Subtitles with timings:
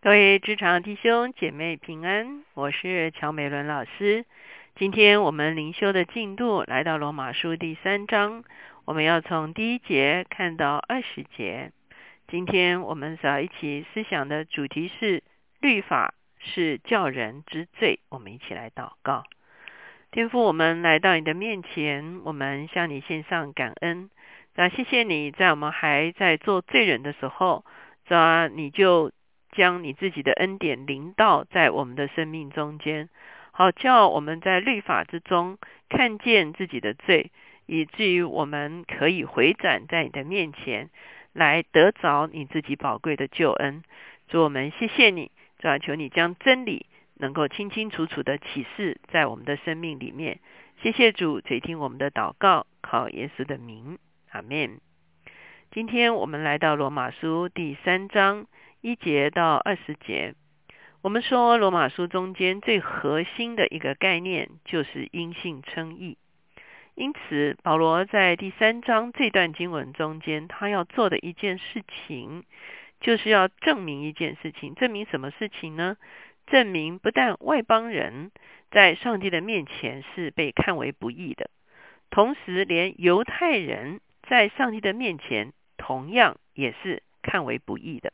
[0.00, 4.24] 各位职场弟兄姐妹平安，我是乔美伦老师。
[4.76, 8.44] 今天我们灵修的进度来到罗马书第三章，
[8.84, 11.72] 我们要从第一节看到二十节。
[12.28, 15.24] 今天我们所要一起思想的主题是
[15.60, 17.98] 律法是叫人之罪。
[18.08, 19.24] 我们一起来祷告，
[20.12, 24.08] 天父，我们来到你的面前，我们向你献上感恩。
[24.54, 27.64] 那谢谢你在我们还在做罪人的时候，
[28.06, 29.10] 啊，你就。
[29.52, 33.08] 将你自己的恩典临到在我们的生命中间，
[33.50, 37.30] 好叫我们在律法之中看见自己的罪，
[37.66, 40.90] 以至于我们可以回转在你的面前，
[41.32, 43.82] 来得着你自己宝贵的救恩。
[44.28, 50.38] 主我们谢谢你，主求你将真理能够清清楚楚的启示在我们的生命里面。
[50.82, 53.98] 谢谢主垂听我们的祷告，靠耶稣的名，
[54.30, 54.78] 阿门。
[55.72, 58.46] 今天我们来到罗马书第三章。
[58.80, 60.34] 一节到二十节，
[61.02, 66.16] 我们说罗马书中间最核心的一个概念就是因信称义。
[66.94, 72.44] 因此，保罗在第三章这段经文中间，他要做的一件事情，
[73.00, 74.76] 就是要证明一件事情。
[74.76, 75.96] 证明什么事情呢？
[76.46, 78.30] 证明不但外邦人
[78.70, 81.50] 在上帝的面前是被看为不义的，
[82.10, 88.12] 同时连犹太人在上帝的面前同样也是看为不义的。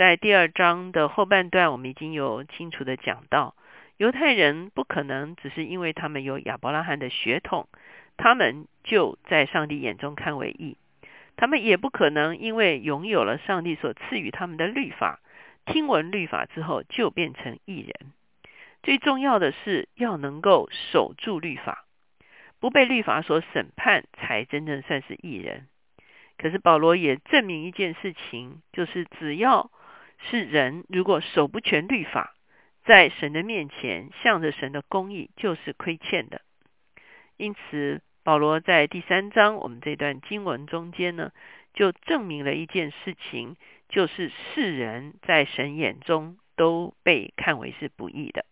[0.00, 3.54] 在第二章的后半段，我们已经有清楚的讲到，
[3.98, 7.68] 犹太人不可能只是因为他们有亚伯拉罕的血统，
[8.16, 10.78] 他们就在上帝眼中看为义；
[11.36, 15.20] 他们也不可能因为拥有了上帝所赐予他们的律法，
[15.66, 18.12] 听闻律法之后就变成义人。
[18.82, 21.84] 最重要的是要能够守住律法，
[22.58, 25.68] 不被律法所审判，才真正算是义人。
[26.38, 29.70] 可是保罗也证明一件事情，就是只要
[30.22, 32.34] 是人如果守不全律法，
[32.84, 36.42] 在神的面前向着神的公义就是亏欠的。
[37.36, 41.32] 因此，保罗在第三章我们这段经文中间呢，
[41.72, 43.56] 就证明了一件事情，
[43.88, 48.44] 就是世人在神眼中都被看为是不义的。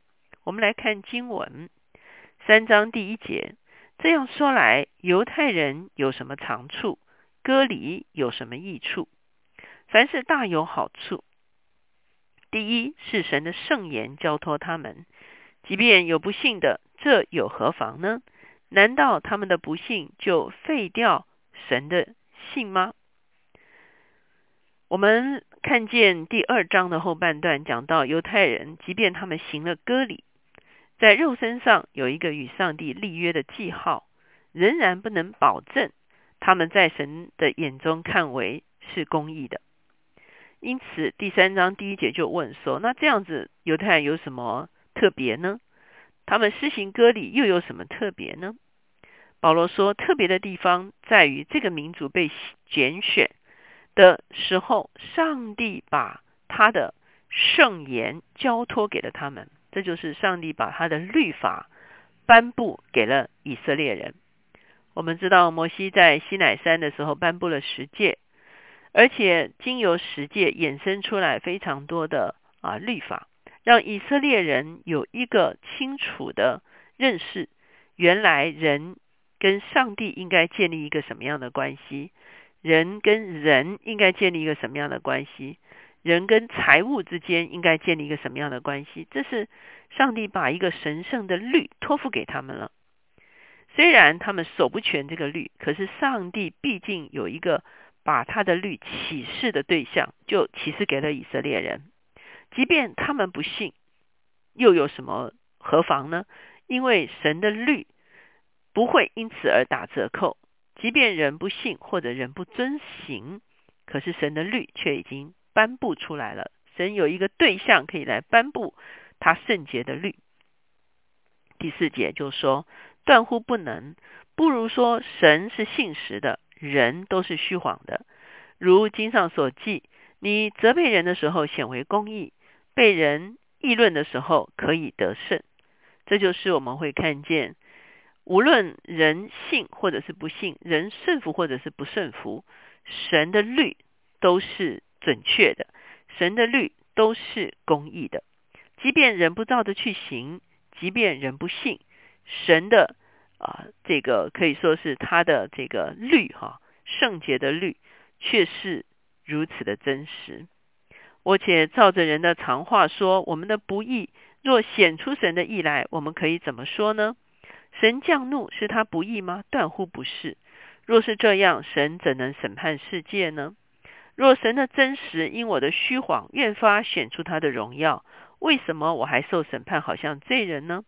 [0.44, 1.69] 我们来看经文
[2.47, 3.54] 三章第一节，
[3.98, 6.98] 这样说来，犹太人有什么长处？
[7.42, 9.09] 割礼有什么益处？
[9.88, 11.25] 凡是大有好处。
[12.50, 15.04] 第一是神的圣言交托他们，
[15.64, 18.20] 即便有不幸的，这有何妨呢？
[18.70, 21.26] 难道他们的不幸就废掉
[21.69, 22.14] 神的
[22.53, 22.92] 信吗？
[24.88, 30.25] 我们看见第二章的后半段讲到犹太人，即便他们行了割礼，
[30.98, 34.09] 在肉身上有一个与上帝立约的记号，
[34.53, 35.91] 仍然不能保证
[36.41, 39.60] 他们在神的眼中看为是公义的。
[40.60, 45.60] 因此，第三章第一节就问说：“那这样子，犹太人有什么特别呢？
[46.26, 48.54] 他们施行割礼又有什么特别呢？”
[49.41, 52.32] 保罗说：“特别的地方在于，这个民族被
[52.68, 53.30] 拣选
[53.94, 56.92] 的时候，上帝把他的
[57.28, 61.70] 圣言交托给了他们，这就是上帝把他的律法
[62.26, 64.16] 颁布给了以色列人。
[64.92, 68.18] 我们知道，摩西在西乃山的时候颁布了十诫。”
[68.98, 73.28] 而且经由十诫衍生出来非常多的啊律法，
[73.62, 76.64] 让以色列人有一个清楚的
[76.97, 77.48] 认识：
[77.94, 78.97] 原来人
[79.38, 82.10] 跟上帝应该建立一个什么样的关系？
[82.60, 85.59] 人跟人应该建立一个什么样的关系？
[86.03, 89.06] 人跟财物之间应该建立一个什么样的关系？
[89.12, 89.47] 这是
[89.97, 92.72] 上帝把一个神圣的律托付给他们了。
[93.76, 97.62] 虽然他们守不全这个律，可是上帝毕竟有一个。
[98.03, 101.82] 把他的律启示的对象，就启示给了以色列人。
[102.50, 103.72] 即便他们不信，
[104.54, 106.25] 又有什么何妨呢？
[106.66, 107.86] 因为神的律
[108.72, 110.36] 不会因此而打折扣。
[110.81, 113.41] 即便人不信或者人不遵行，
[113.84, 116.53] 可是神的律却已经颁布出来了。
[116.76, 118.74] 神有一个对象可以来颁布
[119.18, 120.15] 他圣洁的律。
[121.59, 122.68] 第四节就说：
[123.04, 123.97] 断乎不能，
[124.36, 126.39] 不如说神是信实的。
[126.59, 128.05] 人都是虚谎的，
[128.59, 129.84] 如经上所记，
[130.19, 132.33] 你责备人的时候显为公义，
[132.75, 135.41] 被人议论的时候可以得胜。
[136.07, 137.55] 这就是我们会看见，
[138.25, 142.45] 无论人信或者是不信，人顺服或者是不顺服，
[142.84, 143.77] 神的律
[144.21, 145.66] 都是准确的，
[146.19, 148.25] 神的律都是公义的。
[148.83, 150.41] 即便人不照着去行，
[150.81, 151.78] 即便人不信，
[152.25, 152.97] 神的。
[153.38, 157.76] 啊，这个可以说是他的这个律哈，圣洁的律，
[158.20, 158.84] 却是
[159.24, 160.46] 如此的真实。
[161.22, 164.10] 我且照着人的常话说，我们的不义
[164.42, 167.16] 若显出神的义来，我们可以怎么说呢？
[167.80, 169.44] 神降怒是他不义吗？
[169.50, 170.36] 断乎不是。
[170.86, 173.54] 若是这样，神怎能审判世界呢？
[174.14, 178.04] 若神的真实因我的虚谎越发显出他的荣耀，
[178.40, 180.82] 为什么我还受审判，好像罪人呢？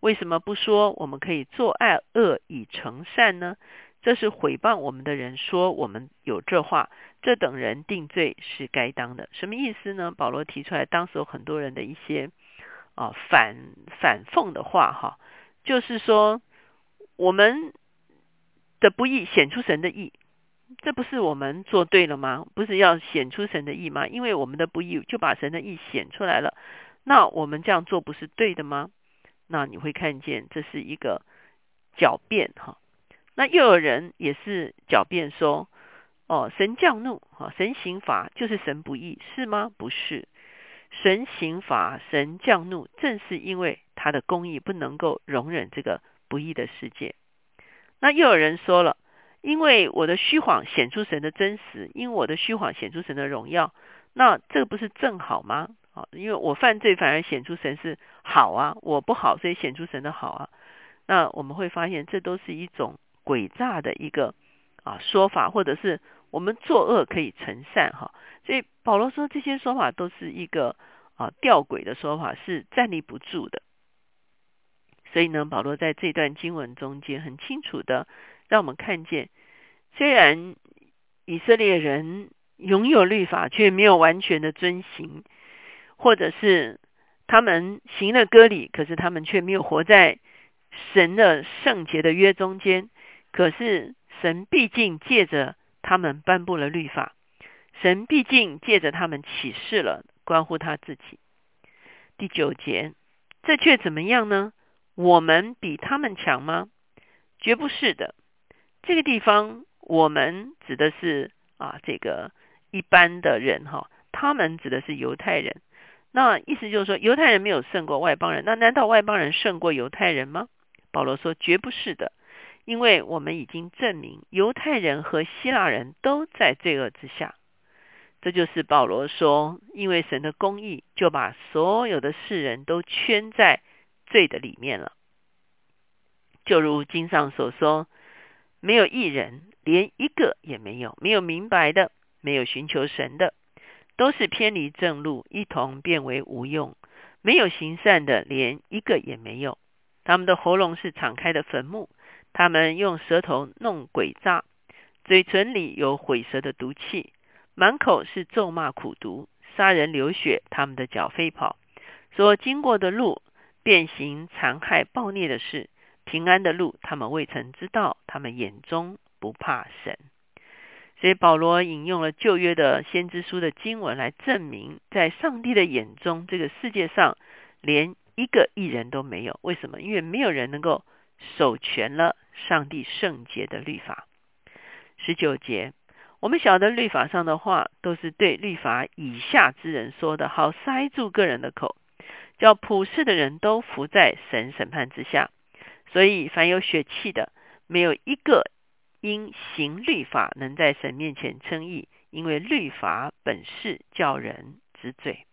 [0.00, 3.56] 为什么不说我们可以做爱恶以成善呢？
[4.02, 6.90] 这是毁谤我们的人说我们有这话，
[7.22, 9.28] 这等人定罪是该当的。
[9.32, 10.10] 什么意思呢？
[10.10, 12.30] 保罗提出来，当时有很多人的一些
[12.94, 13.56] 啊反
[14.00, 15.18] 反讽的话，哈，
[15.64, 16.40] 就是说
[17.16, 17.72] 我们。
[18.80, 20.10] 的不义显出神的义，
[20.78, 22.46] 这不是我们做对了吗？
[22.54, 24.06] 不是要显出神的义吗？
[24.06, 26.54] 因为我们的不义就把神的义显出来了，
[27.04, 28.88] 那我们这样做不是对的吗？
[29.52, 31.22] 那你会看见这是一个
[31.98, 32.78] 狡辩哈。
[33.34, 35.68] 那又有人也是狡辩说，
[36.28, 39.72] 哦，神降怒哈，神刑罚就是神不义是吗？
[39.76, 40.28] 不是，
[40.90, 47.16] 神刑罚、神降怒，正是因为他的公义不能够容忍这个不义的世界。
[47.98, 48.96] 那又有人说了，
[49.40, 53.74] 因为我的虚谎显出神的真实，因为我的虚谎显出神的荣耀，
[54.12, 55.68] 那这不是正好吗？
[55.92, 60.48] 啊，因为我犯罪反而显出神是好啊，我不好所以显出神的好啊。
[61.06, 64.34] 那我们会发现这都是一种诡诈的一个
[64.84, 66.00] 啊说法，或者是
[66.30, 68.14] 我们作恶可以成善哈。
[68.46, 70.76] 所以保罗说这些说法都是一个
[71.16, 73.62] 啊吊诡的说法，是站立不住的。
[75.12, 78.06] 所以呢，保罗在这段经文中间很清楚的
[78.48, 79.28] 让我们看见，
[79.96, 80.54] 虽然
[81.24, 85.24] 以色列人拥有律法，却没有完全的遵行，
[86.00, 86.80] 或者是
[87.26, 90.18] 他们行了割礼，可是他们却没有活在
[90.94, 92.88] 神的圣洁的约中间。
[93.32, 97.14] 可是神毕竟借着他们颁布了律法，
[97.82, 101.18] 神毕竟借着他们启示了关乎他自己。
[102.16, 102.94] 第九节，
[103.42, 104.54] 这却怎么样呢？
[104.94, 106.68] 我们比他们强吗？
[107.38, 108.14] 绝不是的。
[108.82, 112.32] 这个地方，我们指的是啊，这个
[112.70, 115.60] 一般的人哈，他们指的是犹太人。
[116.12, 118.44] 那意思就是说，犹太人没有胜过外邦人。
[118.44, 120.48] 那难道外邦人胜过犹太人吗？
[120.90, 122.12] 保罗说，绝不是的，
[122.64, 127.34] 因为我们已经证明，犹太人和希腊人都在罪恶之下。
[128.22, 133.60] 这就是保罗说，因为神的公义，就把所有的世人都圈在。
[134.12, 134.90] 罪的里面了，
[136.44, 137.86] 就如经上所说，
[138.58, 143.34] 没有一人，连一个也没有；没有明白的，没有寻求神的，
[144.00, 146.72] 都是偏离正路，一同变为无用；
[147.20, 149.58] 没有行善的，连一个也没有。
[150.04, 151.90] 他们的喉咙是敞开的坟墓，
[152.32, 154.42] 他们用舌头弄诡诈，
[155.04, 157.12] 嘴唇里有毁舌的毒气，
[157.54, 161.58] 满口是咒骂苦毒，杀人流血，他们的脚飞跑，
[162.16, 163.20] 所经过的路。
[163.62, 165.68] 变形、残害、暴虐的事，
[166.04, 167.98] 平安的路，他们未曾知道。
[168.06, 169.98] 他们眼中不怕神，
[171.00, 177.16] 所以保罗引用了旧约的先知书的经文来证明，在上帝的眼中，这个世界上
[177.62, 179.38] 连一个艺人都没有。
[179.42, 179.80] 为什么？
[179.80, 180.84] 因为没有人能够
[181.38, 182.16] 守全了
[182.48, 184.06] 上帝圣洁的律法。
[184.98, 185.72] 十九节，
[186.20, 191.76] 我们晓得律法上的话，都是对律法以下之人说的，好塞住个人的口。
[192.38, 195.30] 叫普世的人都伏在神审判之下，
[195.92, 197.32] 所以凡有血气的，
[197.66, 198.50] 没有一个
[199.00, 205.26] 因行律法能在神面前称义，因为律法本是叫人知罪。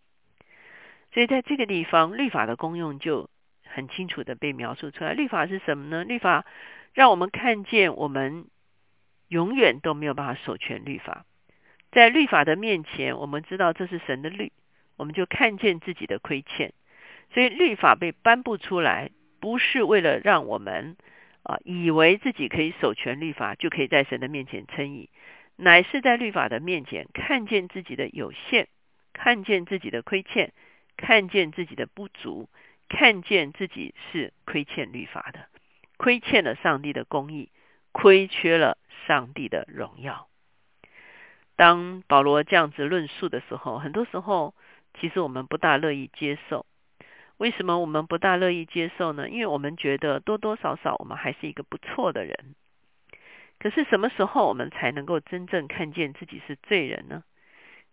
[1.13, 3.29] 所以在这个地方，律法的功用就
[3.63, 5.13] 很清楚的被描述出来。
[5.13, 6.03] 律法是什么呢？
[6.03, 6.45] 律法
[6.93, 8.45] 让我们看见，我们
[9.27, 11.25] 永远都没有办法守全律法。
[11.91, 14.51] 在律法的面前，我们知道这是神的律，
[14.95, 16.74] 我们就看见自己的亏欠。
[17.33, 19.09] 所以律法被颁布出来，
[19.39, 20.97] 不是为了让我们
[21.48, 25.10] 啊以为自己可以守全律法，就可以在神的面前称义，
[25.56, 28.68] 乃是在律法的面前看见自己的有限，
[29.13, 30.51] 看见自己的亏欠，
[30.98, 32.50] 看见自己的不足，
[32.89, 35.48] 看见自己是亏欠律法的，
[35.96, 37.50] 亏欠了上帝的公义，
[37.94, 38.77] 亏缺了
[39.08, 40.27] 上帝的荣耀。
[41.56, 44.54] 当保罗这样子论述的时候，很多时候
[45.00, 46.66] 其实我们不大乐意接受。
[47.38, 49.29] 为什么我们不大乐意接受呢？
[49.29, 52.56] 因为我们觉得多多少少我们还是一个不错的人。
[53.60, 57.24] 可是什么时候我们才能够真正看见自己是罪人呢？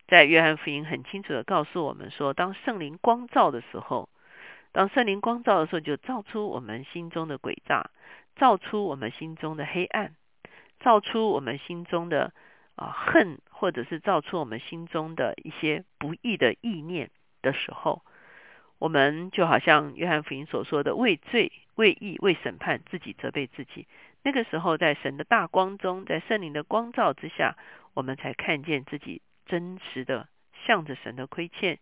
[0.06, 4.10] 在约翰福音很清楚的告诉我们说，当圣灵光照的时候，
[4.72, 7.90] 当圣灵光照的时候，就照出我们心中的诡诈，
[8.36, 10.14] 照出我们心中的黑暗，
[10.80, 12.34] 照出我们心中的
[12.76, 17.10] 啊恨或者是照出我们心中的一些不义的意念
[17.40, 18.02] 的时候，
[18.84, 23.86] 我们就好像约翰福音所说的，为罪、为义、为审判，自己责备自己。
[24.22, 27.56] 那个时候，在神的大光中，在圣灵的光照之下，
[27.94, 30.28] 我们才看见自己真实的
[30.66, 31.78] 向着神的亏欠，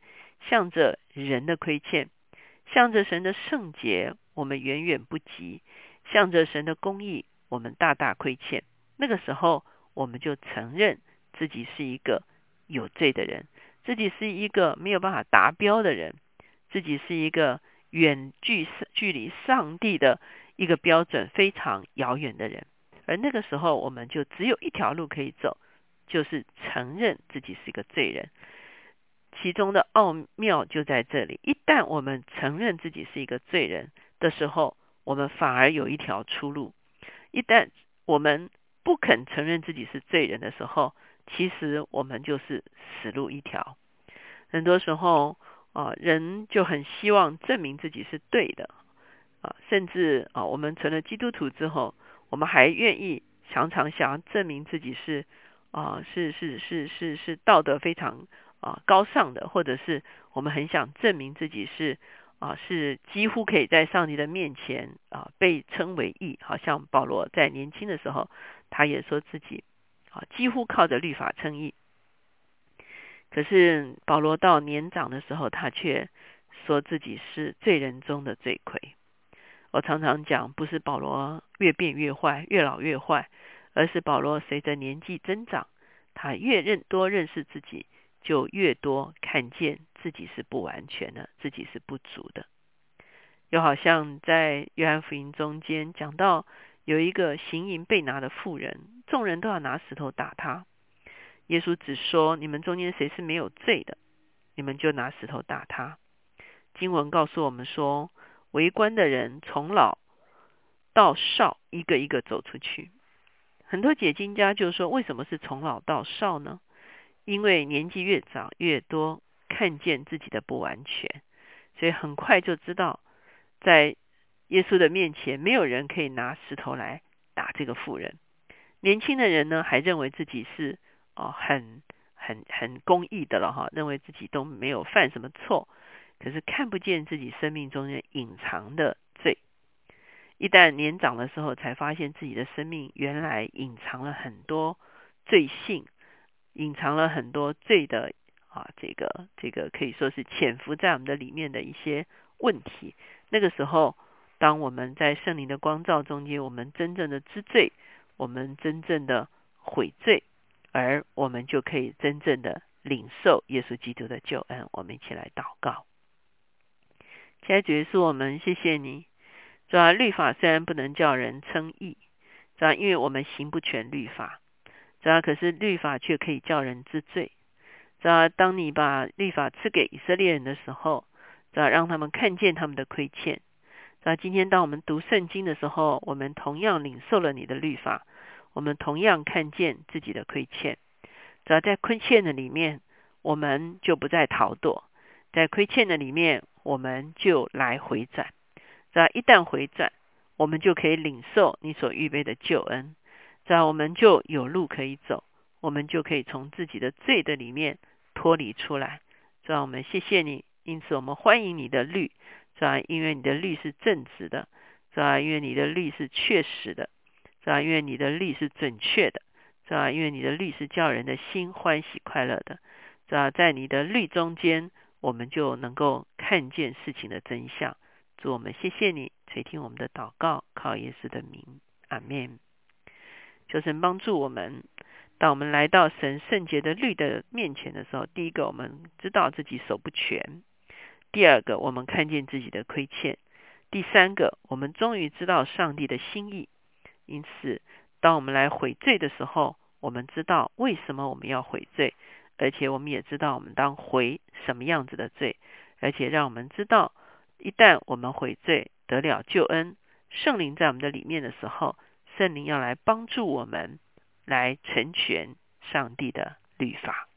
[0.49, 2.09] 向着人的亏欠，
[2.73, 5.61] 向着神的圣洁，我们远远不及；
[6.13, 8.63] 向着神的公义，我们大大亏欠。
[8.97, 11.01] 那个时候，我们就承认
[11.33, 12.23] 自己是一个
[12.69, 13.49] 有罪的人，
[13.85, 16.15] 自己是一个没有办法达标的人。
[16.73, 17.61] 自己是一个
[17.91, 20.19] 远距距离上帝的
[20.57, 22.67] 一个标准非常遥远的人，
[23.05, 25.59] 而那个时候我们就只有一条路可以走，
[26.07, 28.31] 就是承认自己是一个罪人。
[29.41, 36.73] 其中的奥妙就在这里：一旦我们承认自己是一个罪人的时候，我们反而有一条出路；
[37.33, 37.69] 一旦
[38.07, 38.49] 我们
[38.83, 40.95] 不肯承认自己是罪人的时候，
[41.27, 42.65] 其实我们就是
[43.03, 43.77] 死路一条。
[44.49, 45.37] 很多时候。
[45.73, 48.69] 啊，人就很希望证明自己是对的
[49.41, 51.95] 啊，甚至啊，我们成了基督徒之后，
[52.31, 55.25] 我们还愿意常常想要证明自己是
[55.71, 58.27] 啊，是是是是是道德非常
[58.61, 60.03] 啊高尚的，或者是
[60.33, 61.99] 我们很想证明自己是
[62.39, 66.39] 啊，是几乎可以在上帝的面前啊被称为义。
[66.43, 68.31] 好像保罗在年轻的时候，
[68.69, 69.65] 他也说自己
[70.11, 71.73] 啊几乎靠着律法称义。
[73.35, 76.11] 可是保罗到年长的时候，他却
[76.67, 78.95] 说自己是罪人中的罪魁。
[79.71, 83.31] 我常常讲，不是保罗越变越坏，越老越坏，
[83.73, 85.67] 而是保罗随着年纪增长，
[86.13, 87.87] 他越认多认识自己，
[88.21, 92.45] 就越多看见自己是不完全的，自己是不足的。
[93.49, 96.45] 又好像在约翰福音中间讲到，
[96.85, 100.67] 有一个行淫被拿的妇人，众人都要拿石头打他。
[101.53, 103.99] 耶稣只说：“你们中间谁是没有罪的，
[104.55, 105.99] 你们就拿石头打他。”
[106.81, 108.11] 经文告诉我们说，
[108.53, 109.99] 围观的人从老
[110.95, 112.91] 到少，一个一个走出去。
[113.65, 116.59] 很多解经家就说：“为什么是从老到少呢？
[117.27, 121.21] 因为年纪越长越多，看见自己的不完全，
[121.79, 123.01] 所以很快就知道，
[123.61, 123.95] 在
[124.47, 127.03] 耶稣的面前，没有人可以拿石头来
[127.35, 128.17] 打这个妇人。
[128.81, 130.79] 年轻的人呢，还认为自己是。”
[131.15, 131.83] 哦，很
[132.15, 135.69] 很很公义的了哈，认为自己都没有犯什么错，
[136.19, 139.39] 可是看不见自己生命中间隐藏的罪。
[140.39, 144.79] 一旦年长的时候，才发现自己的生命原来隐藏了很多
[145.27, 145.85] 罪性，
[146.55, 148.13] 隐藏了很多罪的
[148.49, 152.07] 啊，这个这个可以说是潜伏在我们的里面的一些
[152.39, 152.95] 问题。
[153.29, 153.97] 那个时候，
[154.39, 157.73] 当我们在圣灵的光照中间，我们真正的知罪，
[158.17, 159.29] 我们真正的
[159.59, 160.25] 悔罪。
[160.73, 164.69] 而我们就可以真正的领受耶稣基督的救恩。
[164.73, 165.87] 我们一起来祷告。
[167.47, 169.07] 亲爱的主耶稣，我们谢谢你。
[169.69, 171.97] 主啊，律法虽然不能叫人称义，
[172.57, 174.41] 主啊，因为我们行不全律法，
[175.03, 177.33] 主啊，可是律法却可以叫人知罪。
[178.01, 181.07] 主啊，当你把律法赐给以色列人的时候，
[181.53, 183.41] 主啊，让他们看见他们的亏欠。
[184.03, 188.07] 主啊，今天当我们读圣经的时候，我们同样领受了你的律法。
[188.53, 190.79] 我们同样看见自己的亏欠，
[191.45, 192.81] 只要在亏欠的里面，
[193.23, 194.85] 我们就不再逃躲；
[195.33, 198.33] 在亏欠的里面，我们就来回转。
[198.93, 199.93] 只要一旦回转，
[200.37, 202.95] 我们就可以领受你所预备的救恩。
[203.45, 205.25] 这样我们就有路可以走，
[205.61, 207.79] 我们就可以从自己的罪的里面
[208.15, 209.01] 脱离出来。
[209.45, 212.13] 这样我们谢谢你，因此我们欢迎你的律。
[212.57, 214.47] 这样因为你的律是正直的，
[214.95, 216.91] 这样因为你的律是确实的。
[217.43, 217.61] 是吧？
[217.61, 219.21] 因为你的律是准确的，
[219.67, 219.91] 是吧？
[219.91, 222.59] 因为你的律是叫人的心欢喜快乐的，
[223.09, 223.31] 是吧？
[223.31, 224.71] 在你的律中间，
[225.01, 227.77] 我们就能够看见事情的真相。
[228.19, 231.45] 祝我们谢谢你垂听我们的祷告，靠耶稣的名，
[231.89, 232.39] 阿门。
[233.49, 234.63] 求神帮助我们，
[235.19, 240.43] 当我们来到神圣洁的律的面前的时候，第一个我们知道自己守不全；
[241.11, 243.17] 第二个我们看见自己的亏欠；
[243.73, 246.49] 第三个我们终于知道上帝的心意。
[247.07, 247.61] 因此，
[248.01, 251.95] 当我们来悔罪的时候，我们知道为什么我们要悔罪，
[252.39, 255.37] 而且我们也知道我们当悔什么样子的罪，
[255.81, 256.93] 而且让我们知道，
[257.39, 259.77] 一旦我们悔罪得了救恩，
[260.11, 261.77] 圣灵在我们的里面的时候，
[262.17, 263.79] 圣灵要来帮助我们
[264.25, 265.35] 来成全
[265.73, 267.09] 上帝的律法。